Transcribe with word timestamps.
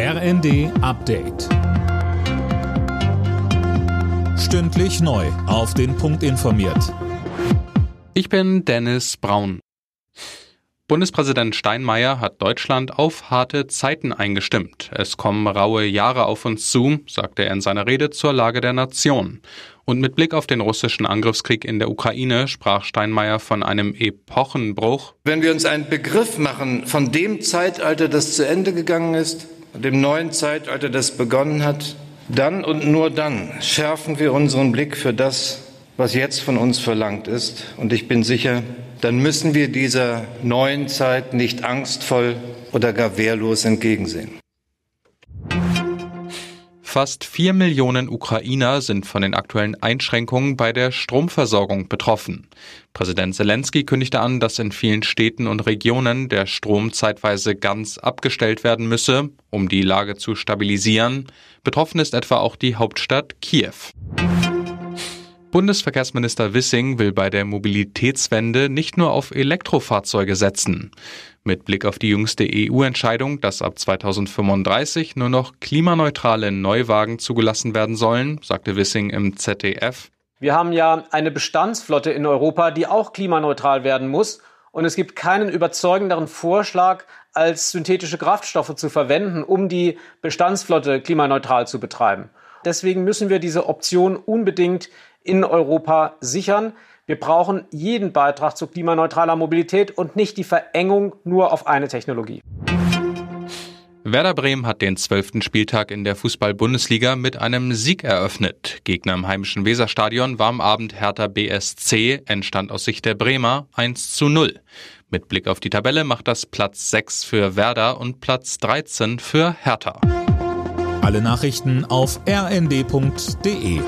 RND 0.00 0.70
Update. 0.80 1.48
Stündlich 4.38 5.00
neu. 5.00 5.26
Auf 5.48 5.74
den 5.74 5.96
Punkt 5.96 6.22
informiert. 6.22 6.94
Ich 8.14 8.28
bin 8.28 8.64
Dennis 8.64 9.16
Braun. 9.16 9.58
Bundespräsident 10.86 11.56
Steinmeier 11.56 12.20
hat 12.20 12.40
Deutschland 12.40 12.96
auf 12.96 13.32
harte 13.32 13.66
Zeiten 13.66 14.12
eingestimmt. 14.12 14.88
Es 14.94 15.16
kommen 15.16 15.48
raue 15.48 15.84
Jahre 15.84 16.26
auf 16.26 16.44
uns 16.44 16.70
zu, 16.70 17.00
sagte 17.08 17.46
er 17.46 17.52
in 17.52 17.60
seiner 17.60 17.88
Rede 17.88 18.10
zur 18.10 18.32
Lage 18.32 18.60
der 18.60 18.74
Nation. 18.74 19.40
Und 19.84 19.98
mit 19.98 20.14
Blick 20.14 20.32
auf 20.32 20.46
den 20.46 20.60
russischen 20.60 21.06
Angriffskrieg 21.06 21.64
in 21.64 21.80
der 21.80 21.90
Ukraine 21.90 22.46
sprach 22.46 22.84
Steinmeier 22.84 23.40
von 23.40 23.64
einem 23.64 23.96
Epochenbruch. 23.96 25.14
Wenn 25.24 25.42
wir 25.42 25.50
uns 25.50 25.64
einen 25.64 25.88
Begriff 25.88 26.38
machen 26.38 26.86
von 26.86 27.10
dem 27.10 27.40
Zeitalter, 27.40 28.06
das 28.06 28.36
zu 28.36 28.46
Ende 28.46 28.72
gegangen 28.72 29.14
ist, 29.14 29.48
dem 29.74 30.00
neuen 30.00 30.32
Zeitalter, 30.32 30.88
das 30.88 31.12
begonnen 31.12 31.64
hat, 31.64 31.96
dann 32.28 32.64
und 32.64 32.86
nur 32.86 33.10
dann 33.10 33.52
schärfen 33.60 34.18
wir 34.18 34.32
unseren 34.32 34.72
Blick 34.72 34.96
für 34.96 35.14
das, 35.14 35.62
was 35.96 36.14
jetzt 36.14 36.40
von 36.40 36.58
uns 36.58 36.78
verlangt 36.78 37.26
ist. 37.26 37.64
Und 37.76 37.92
ich 37.92 38.06
bin 38.08 38.22
sicher, 38.22 38.62
dann 39.00 39.16
müssen 39.16 39.54
wir 39.54 39.68
dieser 39.68 40.24
neuen 40.42 40.88
Zeit 40.88 41.34
nicht 41.34 41.64
angstvoll 41.64 42.36
oder 42.72 42.92
gar 42.92 43.16
wehrlos 43.16 43.64
entgegensehen. 43.64 44.30
Fast 46.98 47.24
vier 47.24 47.52
Millionen 47.52 48.08
Ukrainer 48.08 48.80
sind 48.80 49.06
von 49.06 49.22
den 49.22 49.32
aktuellen 49.32 49.80
Einschränkungen 49.80 50.56
bei 50.56 50.72
der 50.72 50.90
Stromversorgung 50.90 51.88
betroffen. 51.88 52.48
Präsident 52.92 53.36
Zelensky 53.36 53.84
kündigte 53.84 54.18
an, 54.18 54.40
dass 54.40 54.58
in 54.58 54.72
vielen 54.72 55.04
Städten 55.04 55.46
und 55.46 55.64
Regionen 55.64 56.28
der 56.28 56.46
Strom 56.46 56.92
zeitweise 56.92 57.54
ganz 57.54 57.98
abgestellt 57.98 58.64
werden 58.64 58.88
müsse, 58.88 59.28
um 59.50 59.68
die 59.68 59.82
Lage 59.82 60.16
zu 60.16 60.34
stabilisieren. 60.34 61.28
Betroffen 61.62 62.00
ist 62.00 62.14
etwa 62.14 62.38
auch 62.38 62.56
die 62.56 62.74
Hauptstadt 62.74 63.40
Kiew. 63.40 63.92
Bundesverkehrsminister 65.52 66.52
Wissing 66.52 66.98
will 66.98 67.12
bei 67.12 67.30
der 67.30 67.44
Mobilitätswende 67.44 68.68
nicht 68.68 68.96
nur 68.98 69.12
auf 69.12 69.30
Elektrofahrzeuge 69.30 70.34
setzen. 70.34 70.90
Mit 71.48 71.64
Blick 71.64 71.86
auf 71.86 71.98
die 71.98 72.10
jüngste 72.10 72.46
EU-Entscheidung, 72.46 73.40
dass 73.40 73.62
ab 73.62 73.78
2035 73.78 75.16
nur 75.16 75.30
noch 75.30 75.54
klimaneutrale 75.60 76.52
Neuwagen 76.52 77.18
zugelassen 77.18 77.74
werden 77.74 77.96
sollen, 77.96 78.38
sagte 78.42 78.76
Wissing 78.76 79.08
im 79.08 79.38
ZDF. 79.38 80.10
Wir 80.40 80.54
haben 80.54 80.74
ja 80.74 81.04
eine 81.10 81.30
Bestandsflotte 81.30 82.10
in 82.10 82.26
Europa, 82.26 82.70
die 82.70 82.86
auch 82.86 83.14
klimaneutral 83.14 83.82
werden 83.82 84.08
muss. 84.08 84.42
Und 84.72 84.84
es 84.84 84.94
gibt 84.94 85.16
keinen 85.16 85.48
überzeugenderen 85.48 86.28
Vorschlag, 86.28 87.06
als 87.32 87.70
synthetische 87.70 88.18
Kraftstoffe 88.18 88.74
zu 88.74 88.90
verwenden, 88.90 89.42
um 89.42 89.70
die 89.70 89.96
Bestandsflotte 90.20 91.00
klimaneutral 91.00 91.66
zu 91.66 91.80
betreiben. 91.80 92.28
Deswegen 92.66 93.04
müssen 93.04 93.30
wir 93.30 93.38
diese 93.38 93.70
Option 93.70 94.16
unbedingt 94.16 94.90
in 95.22 95.44
Europa 95.44 96.16
sichern. 96.20 96.74
Wir 97.08 97.18
brauchen 97.18 97.64
jeden 97.70 98.12
Beitrag 98.12 98.58
zu 98.58 98.66
klimaneutraler 98.66 99.34
Mobilität 99.34 99.96
und 99.96 100.14
nicht 100.14 100.36
die 100.36 100.44
Verengung 100.44 101.16
nur 101.24 101.54
auf 101.54 101.66
eine 101.66 101.88
Technologie. 101.88 102.42
Werder 104.04 104.34
Bremen 104.34 104.66
hat 104.66 104.82
den 104.82 104.98
zwölften 104.98 105.40
Spieltag 105.40 105.90
in 105.90 106.04
der 106.04 106.16
Fußball-Bundesliga 106.16 107.16
mit 107.16 107.38
einem 107.38 107.72
Sieg 107.72 108.04
eröffnet. 108.04 108.80
Gegner 108.84 109.14
im 109.14 109.26
heimischen 109.26 109.64
Weserstadion 109.64 110.38
war 110.38 110.48
am 110.48 110.60
Abend 110.60 111.00
Hertha 111.00 111.28
BSC, 111.28 112.20
entstand 112.26 112.70
aus 112.70 112.84
Sicht 112.84 113.06
der 113.06 113.14
Bremer 113.14 113.68
1 113.72 114.14
zu 114.14 114.28
0. 114.28 114.60
Mit 115.08 115.28
Blick 115.28 115.48
auf 115.48 115.60
die 115.60 115.70
Tabelle 115.70 116.04
macht 116.04 116.28
das 116.28 116.44
Platz 116.44 116.90
6 116.90 117.24
für 117.24 117.56
Werder 117.56 117.98
und 117.98 118.20
Platz 118.20 118.58
13 118.58 119.18
für 119.18 119.56
Hertha. 119.62 119.98
Alle 121.00 121.22
Nachrichten 121.22 121.86
auf 121.86 122.20
rnd.de 122.28 123.80